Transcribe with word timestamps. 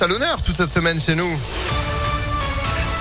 à 0.00 0.06
l'honneur 0.06 0.42
toute 0.42 0.56
cette 0.56 0.72
semaine 0.72 1.00
chez 1.00 1.14
nous. 1.14 1.38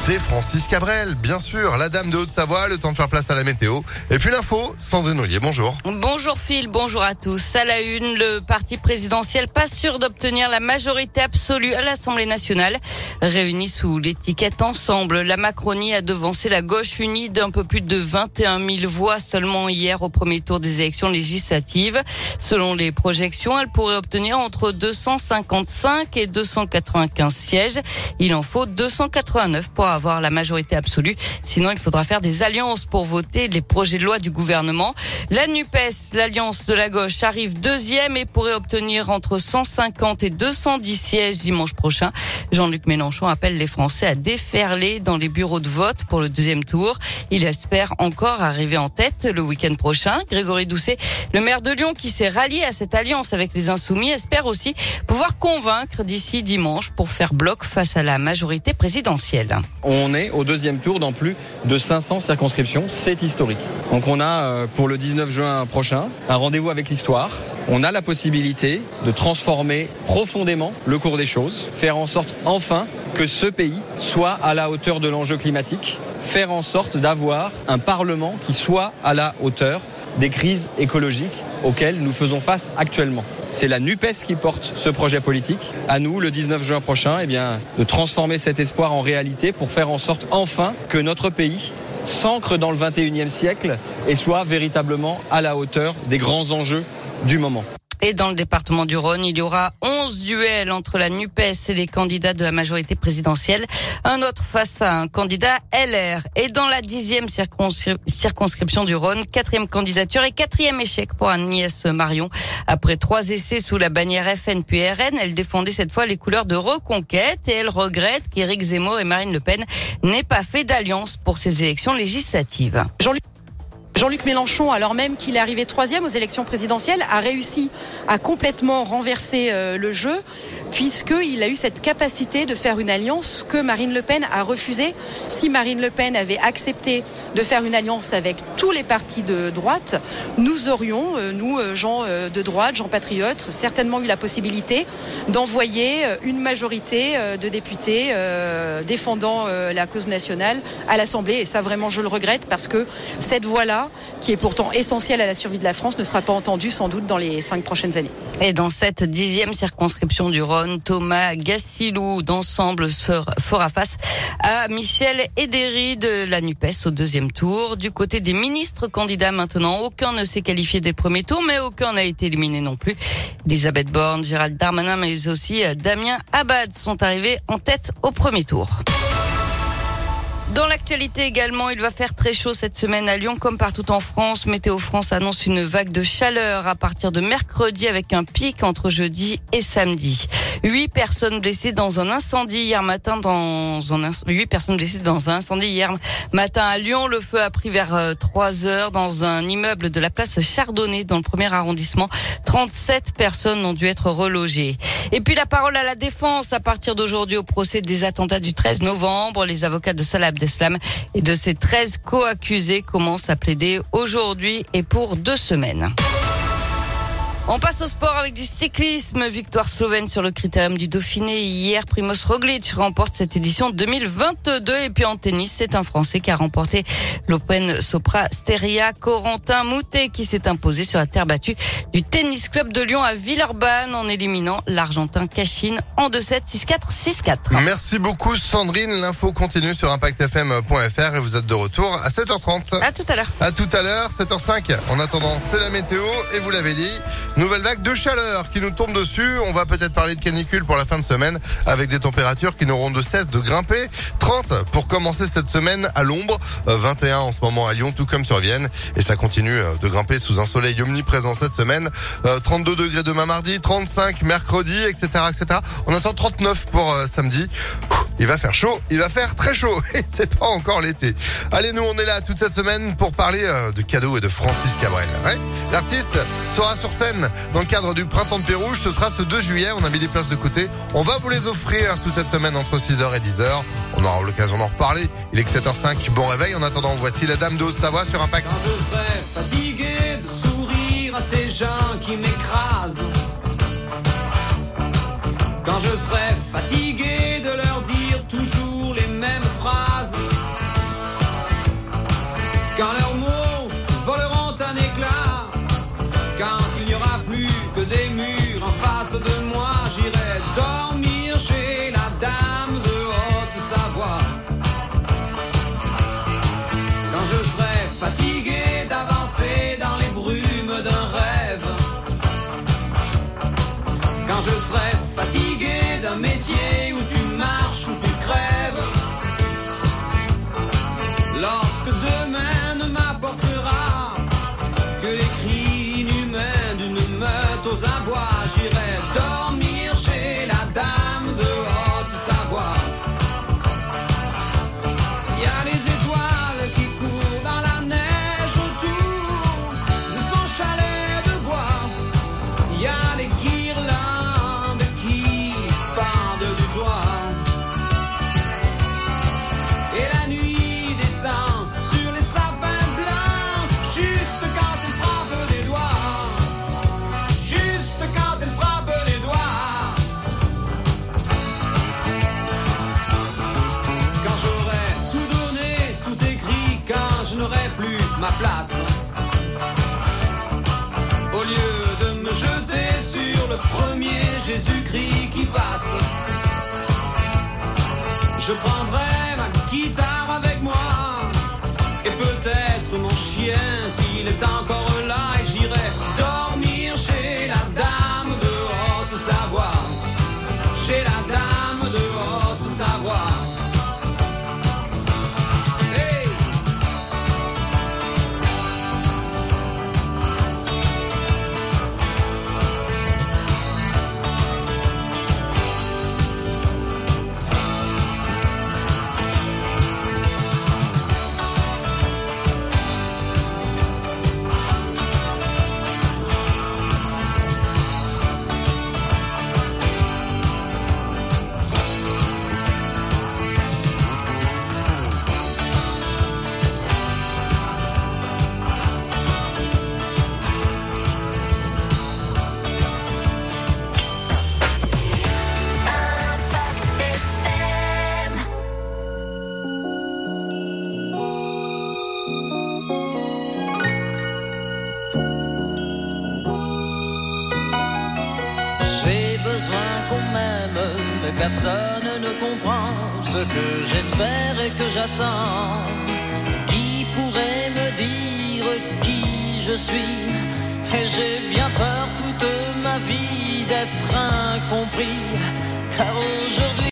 C'est 0.08 0.20
Francis 0.20 0.68
Cabrel, 0.68 1.16
bien 1.16 1.38
sûr, 1.38 1.76
la 1.76 1.90
dame 1.90 2.10
de 2.10 2.16
Haute-Savoie, 2.16 2.70
le 2.70 2.78
temps 2.78 2.94
de 2.94 2.96
faire 2.96 3.10
place 3.10 3.30
à 3.30 3.36
la 3.36 3.44
météo. 3.44 3.82
Et 4.10 4.20
puis 4.20 4.32
l'info, 4.32 4.74
Sandrine 4.78 5.20
Ollier, 5.20 5.40
bonjour. 5.40 5.78
Bonjour 5.84 6.38
Phil, 6.38 6.70
bonjour 6.70 7.02
à 7.02 7.14
tous. 7.14 7.58
À 7.58 7.66
la 7.66 7.82
une, 7.82 8.16
le 8.16 8.40
parti 8.40 8.78
présidentiel 8.78 9.50
pas 9.50 9.68
sûr 9.68 10.00
d'obtenir 10.00 10.50
la 10.50 10.62
majorité 10.62 11.20
absolue 11.20 11.74
à 11.74 11.82
l'Assemblée 11.82 12.26
nationale. 12.26 12.78
Réunis 13.22 13.68
sous 13.68 14.00
l'étiquette 14.00 14.62
Ensemble, 14.62 15.24
la 15.24 15.36
Macronie 15.36 15.94
a 15.94 16.02
devancé 16.02 16.48
la 16.48 16.62
gauche 16.62 17.00
unie 17.00 17.28
d'un 17.30 17.50
peu 17.50 17.66
plus 17.66 17.82
de 17.82 17.98
21 17.98 18.66
000 18.66 18.90
voix 18.90 19.20
seulement 19.20 19.68
hier 19.68 20.02
au 20.04 20.08
premier 20.08 20.40
tour 20.40 20.62
des 20.62 20.80
élections 20.80 21.10
législatives. 21.10 22.02
Selon 22.40 22.76
les 22.76 22.94
projections, 22.94 23.60
elle 23.60 23.68
pourrait 23.68 23.98
obtenir 23.98 24.40
entre 24.40 24.72
255 24.72 26.16
et 26.16 26.28
295 26.28 27.36
sièges. 27.36 27.82
Il 28.20 28.34
en 28.34 28.42
faut 28.42 28.66
289 28.66 29.68
pour 29.72 29.97
avoir 29.98 30.22
la 30.22 30.30
majorité 30.30 30.76
absolue. 30.76 31.16
Sinon, 31.44 31.72
il 31.72 31.80
faudra 31.80 32.04
faire 32.04 32.22
des 32.22 32.44
alliances 32.44 32.86
pour 32.86 33.04
voter 33.06 33.48
les 33.48 33.62
projets 33.62 33.98
de 33.98 34.04
loi 34.06 34.20
du 34.20 34.32
gouvernement. 34.32 34.94
La 35.30 35.48
NUPES, 35.48 36.14
l'alliance 36.14 36.66
de 36.66 36.74
la 36.74 36.90
gauche, 36.90 37.24
arrive 37.24 37.60
deuxième 37.60 38.16
et 38.16 38.26
pourrait 38.26 38.54
obtenir 38.54 39.10
entre 39.10 39.40
150 39.40 40.24
et 40.24 40.30
210 40.30 40.96
sièges 40.96 41.40
dimanche 41.40 41.74
prochain. 41.74 42.12
Jean-Luc 42.52 42.88
Mélenchon 42.88 43.28
appelle 43.28 43.58
les 43.58 43.68
Français 43.68 44.08
à 44.08 44.16
déferler 44.16 45.00
dans 45.00 45.18
les 45.18 45.30
bureaux 45.30 45.60
de 45.60 45.68
vote 45.68 46.06
pour 46.08 46.22
le 46.22 46.30
deuxième 46.30 46.64
tour. 46.64 46.98
Il 47.32 47.44
espère 47.44 47.94
encore 47.98 48.42
arriver 48.42 48.78
en 48.78 48.90
tête 48.90 49.28
le 49.34 49.42
week-end 49.42 49.74
prochain. 49.76 50.20
Grégory 50.30 50.66
Doucet, 50.66 50.98
le 51.34 51.42
maire 51.42 51.62
de 51.62 51.72
Lyon 51.72 51.94
qui 51.94 52.10
s'est 52.10 52.30
rallié 52.30 52.64
à 52.64 52.72
cette 52.72 52.96
alliance 52.96 53.34
avec 53.34 53.52
les 53.54 53.70
Insoumis, 53.70 54.12
espère 54.12 54.46
aussi 54.46 54.76
pouvoir 55.08 55.38
convaincre 55.40 56.04
d'ici 56.04 56.44
dimanche 56.44 56.92
pour 56.92 57.10
faire 57.10 57.34
bloc 57.34 57.64
face 57.64 57.98
à 57.98 58.04
la 58.04 58.18
majorité 58.18 58.74
présidentielle. 58.74 59.58
On 59.90 60.14
est 60.14 60.32
au 60.32 60.44
deuxième 60.44 60.80
tour 60.80 61.00
dans 61.00 61.14
plus 61.14 61.38
de 61.64 61.78
500 61.78 62.20
circonscriptions. 62.20 62.84
C'est 62.90 63.22
historique. 63.22 63.58
Donc 63.90 64.06
on 64.10 64.20
a 64.20 64.26
euh, 64.42 64.68
pour 64.76 64.90
le 64.90 64.98
19 64.98 65.30
juin 65.30 65.66
prochain 65.66 66.10
un 66.28 66.36
rendez-vous 66.36 66.70
avec 66.70 66.90
l'histoire. 66.90 67.30
On 67.70 67.84
a 67.84 67.94
la 67.94 68.02
possibilité 68.02 68.82
de 69.06 69.12
transformer 69.12 69.88
profondément 70.06 70.74
le 70.86 71.00
cours 71.00 71.16
des 71.16 71.26
choses, 71.26 71.70
faire 71.74 71.96
en 71.96 72.06
sorte 72.06 72.36
enfin 72.44 72.86
que 73.14 73.28
ce 73.28 73.46
pays 73.46 73.80
soit 73.98 74.38
à 74.44 74.54
la 74.54 74.70
hauteur 74.70 75.00
de 75.00 75.08
l'enjeu 75.08 75.38
climatique, 75.38 76.00
faire 76.20 76.52
en 76.52 76.62
sorte 76.62 76.98
d'avoir 76.98 77.54
un 77.70 77.80
Parlement 77.80 78.36
qui 78.46 78.52
soit 78.52 78.92
à 79.06 79.14
la 79.14 79.36
hauteur 79.42 79.80
des 80.20 80.30
crises 80.30 80.68
écologiques 80.80 81.32
auxquelles 81.64 81.98
nous 81.98 82.12
faisons 82.12 82.42
face 82.42 82.74
actuellement. 82.76 83.24
C'est 83.50 83.68
la 83.68 83.80
NUPES 83.80 84.26
qui 84.26 84.36
porte 84.36 84.72
ce 84.76 84.90
projet 84.90 85.22
politique. 85.22 85.72
À 85.88 86.00
nous, 86.00 86.20
le 86.20 86.32
19 86.32 86.62
juin 86.62 86.82
prochain, 86.82 87.18
eh 87.22 87.28
de 87.28 87.84
transformer 87.84 88.38
cet 88.38 88.60
espoir 88.60 88.94
en 88.94 89.02
réalité 89.02 89.52
pour 89.52 89.72
faire 89.72 89.90
en 89.90 89.98
sorte 89.98 90.28
enfin 90.32 90.74
que 90.90 90.98
notre 90.98 91.30
pays 91.30 91.72
s'ancre 92.06 92.58
dans 92.58 92.72
le 92.72 92.78
21e 92.78 93.30
siècle 93.30 93.78
et 94.08 94.16
soit 94.16 94.44
véritablement 94.44 95.22
à 95.32 95.42
la 95.42 95.58
hauteur 95.58 95.94
des 96.08 96.18
grands 96.18 96.52
enjeux 96.52 96.84
du 97.26 97.38
moment. 97.38 97.64
Et 98.02 98.14
dans 98.14 98.30
le 98.30 98.36
département 98.36 98.86
du 98.86 98.96
Rhône, 98.96 99.26
il 99.26 99.38
y 99.38 99.42
aura 99.42 99.72
11 99.82 100.20
duels 100.20 100.72
entre 100.72 100.98
la 100.98 101.10
NUPES 101.10 101.70
et 101.70 101.74
les 101.74 101.88
candidats 101.88 102.34
de 102.34 102.44
la 102.44 102.52
majorité 102.52 102.96
présidentielle. 102.96 103.66
Un 104.04 104.22
autre 104.22 104.44
face 104.44 104.82
à 104.82 104.94
un 105.00 105.08
candidat 105.08 105.58
LR. 105.74 106.22
Et 106.36 106.50
dans 106.50 106.68
la 106.68 106.82
dixième 106.82 107.28
circonscription 107.30 108.86
du 108.86 108.96
Rhône, 108.96 109.26
quatrième 109.26 109.68
candidature 109.68 110.24
et 110.24 110.32
quatrième 110.32 110.80
échec 110.80 111.14
pour 111.14 111.30
Agnès 111.30 111.86
Marion. 111.86 112.30
Après 112.68 112.98
trois 112.98 113.30
essais 113.30 113.60
sous 113.60 113.78
la 113.78 113.90
bannière 113.90 114.28
FNPRN, 114.38 115.18
elle 115.20 115.34
défendait 115.34 115.72
cette 115.72 115.92
fois 115.92 116.06
les 116.06 116.18
couleurs 116.18 116.46
de 116.46 116.56
Reconquête 116.56 117.48
et 117.48 117.54
elle 117.54 117.70
regrette 117.70 118.30
qu'Éric 118.30 118.62
Zemmour 118.62 119.00
et 119.00 119.04
Marine 119.04 119.34
Le 119.34 119.40
Pen 119.40 119.64
n'aient 120.04 120.24
pas 120.24 120.44
fait 120.44 120.64
d'alliance 120.64 121.18
pour 121.18 121.38
ces 121.38 121.64
élections 121.64 121.94
législatives. 121.94 122.86
Jean-Luc 123.98 124.26
Mélenchon, 124.26 124.72
alors 124.72 124.94
même 124.94 125.18
qu'il 125.18 125.38
est 125.38 125.40
arrivé 125.40 125.66
troisième 125.66 126.04
aux 126.04 126.08
élections 126.08 126.44
présidentielles, 126.44 127.04
a 127.10 127.20
réussi 127.20 127.72
à 128.08 128.20
complètement 128.20 128.84
renverser 128.84 129.48
euh, 129.50 129.80
le 129.80 129.92
jeu, 129.92 130.14
puisqu'il 130.72 131.42
a 131.42 131.48
eu 131.48 131.56
cette 131.56 131.82
capacité 131.82 132.46
de 132.46 132.54
faire 132.54 132.78
une 132.80 132.92
alliance 132.92 133.44
que 133.50 133.58
Marine 133.58 133.96
Le 133.96 134.04
Pen 134.04 134.24
a 134.32 134.44
refusée. 134.44 134.94
Si 135.28 135.50
Marine 135.50 135.82
Le 135.82 135.90
Pen 135.90 136.16
avait 136.16 136.38
accepté 136.38 137.04
de 137.34 137.42
faire 137.42 137.64
une 137.66 137.74
alliance 137.74 138.14
avec 138.14 138.36
tous 138.56 138.70
les 138.70 138.84
partis 138.84 139.24
de 139.24 139.50
droite, 139.50 140.00
nous 140.38 140.70
aurions, 140.70 141.18
euh, 141.18 141.32
nous, 141.32 141.58
euh, 141.58 141.74
gens 141.74 142.04
de 142.04 142.42
droite, 142.44 142.76
gens 142.76 142.90
patriotes, 142.90 143.44
certainement 143.50 144.00
eu 144.00 144.06
la 144.06 144.18
possibilité 144.18 144.86
d'envoyer 145.30 146.04
une 146.22 146.40
majorité 146.40 147.16
de 147.42 147.50
députés 147.50 148.14
défendant 148.86 149.48
la 149.48 149.88
cause 149.88 150.08
nationale 150.08 150.62
à 150.88 150.98
l'Assemblée. 150.98 151.36
Et 151.36 151.46
ça, 151.46 151.62
vraiment, 151.62 151.90
je 151.90 152.02
le 152.02 152.08
regrette, 152.08 152.46
parce 152.46 152.68
que 152.68 152.86
cette 153.20 153.46
voie-là, 153.46 153.87
qui 154.22 154.32
est 154.32 154.38
pourtant 154.38 154.72
essentiel 154.72 155.22
à 155.22 155.26
la 155.26 155.36
survie 155.36 155.60
de 155.60 155.64
la 155.64 155.74
France, 155.74 155.98
ne 155.98 156.04
sera 156.04 156.22
pas 156.22 156.34
entendu 156.34 156.72
sans 156.72 156.90
doute 156.90 157.06
dans 157.06 157.18
les 157.18 157.42
cinq 157.42 157.64
prochaines 157.64 157.98
années. 157.98 158.12
Et 158.42 158.54
dans 158.54 158.70
cette 158.70 159.04
dixième 159.04 159.54
circonscription 159.54 160.30
du 160.30 160.42
Rhône, 160.42 160.80
Thomas 160.82 161.36
Gassilou 161.36 162.22
d'ensemble 162.22 162.88
fera 162.90 163.70
face 163.70 163.98
à 164.40 164.68
Michel 164.68 165.28
Edéry 165.38 165.98
de 165.98 166.26
la 166.30 166.42
NUPES 166.42 166.86
au 166.86 166.92
deuxième 166.92 167.32
tour. 167.32 167.78
Du 167.78 167.92
côté 167.92 168.20
des 168.20 168.34
ministres 168.34 168.88
candidats 168.88 169.32
maintenant, 169.32 169.80
aucun 169.80 170.12
ne 170.14 170.26
s'est 170.26 170.42
qualifié 170.42 170.82
des 170.82 170.94
premiers 170.94 171.24
tours, 171.24 171.44
mais 171.48 171.60
aucun 171.60 171.94
n'a 171.94 172.04
été 172.04 172.28
éliminé 172.28 172.62
non 172.62 172.76
plus. 172.76 172.96
Elisabeth 173.46 173.92
Borne, 173.92 174.24
Gérald 174.24 174.58
Darmanin, 174.58 174.98
mais 174.98 175.28
aussi 175.28 175.64
Damien 175.76 176.20
Abad 176.32 176.74
sont 176.74 177.02
arrivés 177.02 177.38
en 177.48 177.60
tête 177.60 177.92
au 178.04 178.12
premier 178.12 178.44
tour. 178.44 178.68
Dans 180.54 180.66
l'actualité 180.66 181.24
également, 181.24 181.70
il 181.70 181.82
va 181.82 181.92
faire 181.92 182.16
très 182.16 182.32
chaud 182.32 182.54
cette 182.54 182.78
semaine 182.78 183.10
à 183.10 183.18
Lyon 183.18 183.36
comme 183.36 183.58
partout 183.58 183.92
en 183.92 184.00
France. 184.00 184.46
Météo 184.46 184.78
France 184.78 185.12
annonce 185.12 185.46
une 185.46 185.62
vague 185.62 185.92
de 185.92 186.04
chaleur 186.04 186.68
à 186.68 186.76
partir 186.76 187.12
de 187.12 187.20
mercredi 187.20 187.88
avec 187.88 188.14
un 188.14 188.24
pic 188.24 188.64
entre 188.64 188.90
jeudi 188.90 189.42
et 189.52 189.62
samedi. 189.62 190.28
Huit 190.64 190.88
personnes 190.88 191.42
blessées 191.42 191.74
dans 191.74 192.00
un 192.00 192.10
incendie 192.10 192.64
hier 192.64 192.82
matin 192.82 193.18
dans 193.18 193.80
huit 194.28 194.48
personnes 194.48 194.78
blessées 194.78 195.00
dans 195.00 195.30
un 195.30 195.36
incendie 195.36 195.68
hier 195.68 195.94
matin 196.32 196.64
à 196.64 196.78
Lyon. 196.78 197.08
Le 197.08 197.20
feu 197.20 197.42
a 197.42 197.50
pris 197.52 197.70
vers 197.70 198.16
3 198.18 198.66
euh, 198.66 198.68
heures 198.68 198.92
dans 198.92 199.26
un 199.26 199.44
immeuble 199.44 199.90
de 199.90 200.00
la 200.00 200.10
place 200.10 200.40
Chardonnay 200.40 201.04
dans 201.04 201.18
le 201.18 201.24
premier 201.24 201.54
arrondissement. 201.54 202.10
37 202.46 203.14
personnes 203.18 203.66
ont 203.66 203.74
dû 203.74 203.86
être 203.86 204.10
relogées. 204.10 204.78
Et 205.12 205.20
puis 205.20 205.36
la 205.36 205.46
parole 205.46 205.76
à 205.76 205.84
la 205.84 205.96
défense 205.96 206.54
à 206.54 206.62
partir 206.62 206.96
d'aujourd'hui 206.96 207.38
au 207.38 207.44
procès 207.44 207.82
des 207.82 208.06
attentats 208.06 208.40
du 208.40 208.54
13 208.54 208.82
novembre. 208.82 209.46
Les 209.46 209.66
avocats 209.66 209.94
de 209.94 210.04
Salah 210.04 210.32
Abdeslam 210.38 210.78
et 211.16 211.22
de 211.22 211.34
ses 211.34 211.56
13 211.56 211.98
co-accusés 212.06 212.84
commencent 212.84 213.30
à 213.30 213.36
plaider 213.36 213.82
aujourd'hui 213.92 214.64
et 214.74 214.84
pour 214.84 215.16
deux 215.16 215.38
semaines. 215.38 215.90
On 217.50 217.60
passe 217.60 217.82
au 217.82 217.88
sport 217.88 218.14
avec 218.18 218.34
du 218.34 218.44
cyclisme. 218.44 219.26
Victoire 219.30 219.70
slovène 219.70 220.10
sur 220.10 220.22
le 220.22 220.32
critérium 220.32 220.78
du 220.78 220.90
Dauphiné. 220.90 221.40
Hier, 221.40 221.86
Primoz 221.86 222.26
Roglic 222.26 222.74
remporte 222.76 223.14
cette 223.16 223.38
édition 223.38 223.70
2022. 223.70 224.76
Et 224.80 224.90
puis 224.90 225.06
en 225.06 225.16
tennis, 225.16 225.54
c'est 225.58 225.74
un 225.74 225.84
Français 225.84 226.20
qui 226.20 226.30
a 226.30 226.36
remporté 226.36 226.84
l'Open 227.30 227.80
Sopra 227.80 228.26
Steria. 228.34 228.92
Corentin 228.92 229.64
Moutet 229.64 230.10
qui 230.10 230.26
s'est 230.26 230.46
imposé 230.50 230.84
sur 230.84 231.00
la 231.00 231.06
terre 231.06 231.26
battue 231.26 231.56
du 231.94 232.04
Tennis 232.04 232.50
Club 232.50 232.74
de 232.74 232.82
Lyon 232.82 233.02
à 233.02 233.14
Villeurbanne 233.14 233.96
en 233.96 234.10
éliminant 234.10 234.60
l'Argentin 234.68 235.26
Cachine 235.26 235.80
en 235.96 236.10
2-7, 236.10 236.42
6-4, 236.46 236.92
6-4. 236.92 237.38
Merci 237.64 237.98
beaucoup 237.98 238.36
Sandrine. 238.36 238.92
L'info 238.92 239.32
continue 239.32 239.74
sur 239.74 239.90
impactfm.fr 239.94 241.16
et 241.16 241.20
vous 241.22 241.38
êtes 241.38 241.46
de 241.46 241.54
retour 241.54 241.94
à 242.04 242.10
7h30. 242.10 242.82
À 242.82 242.92
tout 242.92 243.06
à 243.08 243.16
l'heure. 243.16 243.32
À 243.40 243.54
tout 243.54 243.70
à 243.72 243.82
l'heure, 243.82 244.10
7h05. 244.12 244.76
En 244.90 245.00
attendant, 245.00 245.38
c'est 245.50 245.60
la 245.60 245.70
météo 245.70 246.04
et 246.34 246.40
vous 246.40 246.50
l'avez 246.50 246.74
dit. 246.74 246.92
Nouvelle 247.38 247.62
vague 247.62 247.84
de 247.84 247.94
chaleur 247.94 248.50
qui 248.50 248.60
nous 248.62 248.72
tombe 248.72 248.94
dessus. 248.94 249.38
On 249.46 249.54
va 249.54 249.68
peut-être 249.68 249.94
parler 249.94 250.16
de 250.16 250.20
canicule 250.20 250.66
pour 250.66 250.76
la 250.76 250.86
fin 250.86 250.98
de 250.98 251.04
semaine 251.04 251.38
avec 251.68 251.88
des 251.88 252.00
températures 252.00 252.58
qui 252.58 252.66
n'auront 252.66 252.90
de 252.90 253.04
cesse 253.04 253.28
de 253.28 253.38
grimper. 253.38 253.90
30 254.18 254.64
pour 254.72 254.88
commencer 254.88 255.28
cette 255.28 255.48
semaine 255.48 255.88
à 255.94 256.02
l'ombre. 256.02 256.40
21 256.66 257.10
euh, 257.10 257.20
en 257.22 257.32
ce 257.32 257.38
moment 257.44 257.68
à 257.68 257.74
Lyon, 257.74 257.94
tout 257.96 258.08
comme 258.08 258.26
sur 258.26 258.40
Vienne. 258.40 258.68
Et 258.96 259.04
ça 259.04 259.16
continue 259.16 259.52
euh, 259.52 259.76
de 259.80 259.88
grimper 259.88 260.18
sous 260.18 260.40
un 260.40 260.48
soleil 260.48 260.82
omniprésent 260.82 261.36
cette 261.36 261.54
semaine. 261.54 261.92
32 262.44 262.72
euh, 262.72 262.76
degrés 262.76 263.04
demain 263.04 263.28
mardi, 263.28 263.62
35 263.62 264.24
mercredi, 264.24 264.76
etc., 264.86 265.08
etc. 265.30 265.60
On 265.86 265.94
attend 265.94 266.14
39 266.14 266.66
pour 266.72 266.92
samedi. 267.08 267.48
Il 268.20 268.26
va 268.26 268.38
faire 268.38 268.54
chaud, 268.54 268.80
il 268.90 268.98
va 268.98 269.10
faire 269.10 269.36
très 269.36 269.54
chaud 269.54 269.82
et 269.94 270.02
c'est 270.12 270.36
pas 270.36 270.48
encore 270.48 270.82
l'été. 270.82 271.14
Allez, 271.52 271.72
nous 271.72 271.84
on 271.84 271.98
est 272.00 272.06
là 272.06 272.22
toute 272.22 272.40
cette 272.40 272.54
semaine 272.54 272.96
pour 272.96 273.12
parler 273.12 273.48
de 273.76 273.82
cadeaux 273.82 274.18
et 274.18 274.22
de 274.22 274.28
Francis 274.28 274.74
Cabrel. 274.82 275.08
L'artiste 275.72 276.18
sera 276.56 276.76
sur 276.76 276.92
scène 276.92 277.30
dans 277.54 277.60
le 277.60 277.66
cadre 277.66 277.94
du 277.94 278.06
Printemps 278.06 278.40
de 278.40 278.44
Pérouge. 278.44 278.82
Ce 278.84 278.92
sera 278.92 279.10
ce 279.10 279.22
2 279.22 279.42
juillet. 279.42 279.70
On 279.80 279.84
a 279.84 279.90
mis 279.90 280.00
des 280.00 280.08
places 280.08 280.30
de 280.30 280.36
côté. 280.36 280.68
On 280.94 281.04
va 281.04 281.18
vous 281.18 281.30
les 281.30 281.48
offrir 281.48 281.98
toute 282.04 282.14
cette 282.14 282.30
semaine 282.30 282.56
entre 282.56 282.78
6h 282.78 283.16
et 283.16 283.20
10h. 283.20 283.44
On 283.98 284.04
aura 284.04 284.22
l'occasion 284.22 284.58
d'en 284.58 284.68
reparler. 284.68 285.08
Il 285.34 285.40
est 285.40 285.44
que 285.44 285.50
7h05. 285.50 286.12
Bon 286.12 286.26
réveil. 286.28 286.56
En 286.56 286.64
attendant, 286.64 286.96
voici 287.00 287.28
la 287.28 287.36
Dame 287.36 287.58
de 287.58 287.64
Haute-Savoie 287.64 288.06
sur 288.06 288.22
Impact. 288.22 288.48
Quand 288.48 288.56
je 288.66 288.84
serai 288.96 289.42
fatigué 289.44 289.96
de 290.24 290.48
sourire 290.50 291.16
à 291.16 291.22
ces 291.22 291.50
gens 291.50 292.00
qui 292.02 292.18
m'écrasent. 292.18 293.04
Quand 295.64 295.80
je 295.82 295.98
serai 295.98 296.34
fatigué 296.52 297.07
Jésus-Christ 384.48 385.30
qui 385.34 385.46
passe. 385.48 385.92
Je 388.40 388.54
prendrai 388.54 389.36
ma 389.36 389.50
guitare 389.70 390.07
personne 461.38 462.10
ne 462.22 462.32
comprend 462.44 462.90
ce 463.24 463.38
que 463.54 463.66
j'espère 463.86 464.56
et 464.66 464.72
que 464.72 464.90
j'attends. 464.90 465.86
Qui 466.68 467.06
pourrait 467.14 467.70
me 467.80 467.88
dire 468.04 468.66
qui 469.02 469.62
je 469.68 469.76
suis? 469.76 470.18
Et 470.98 471.06
j'ai 471.06 471.50
bien 471.54 471.70
peur 471.76 472.08
toute 472.18 472.48
ma 472.84 472.98
vie 473.00 473.66
d'être 473.66 474.12
incompris, 474.16 475.22
car 475.96 476.14
aujourd'hui 476.16 476.78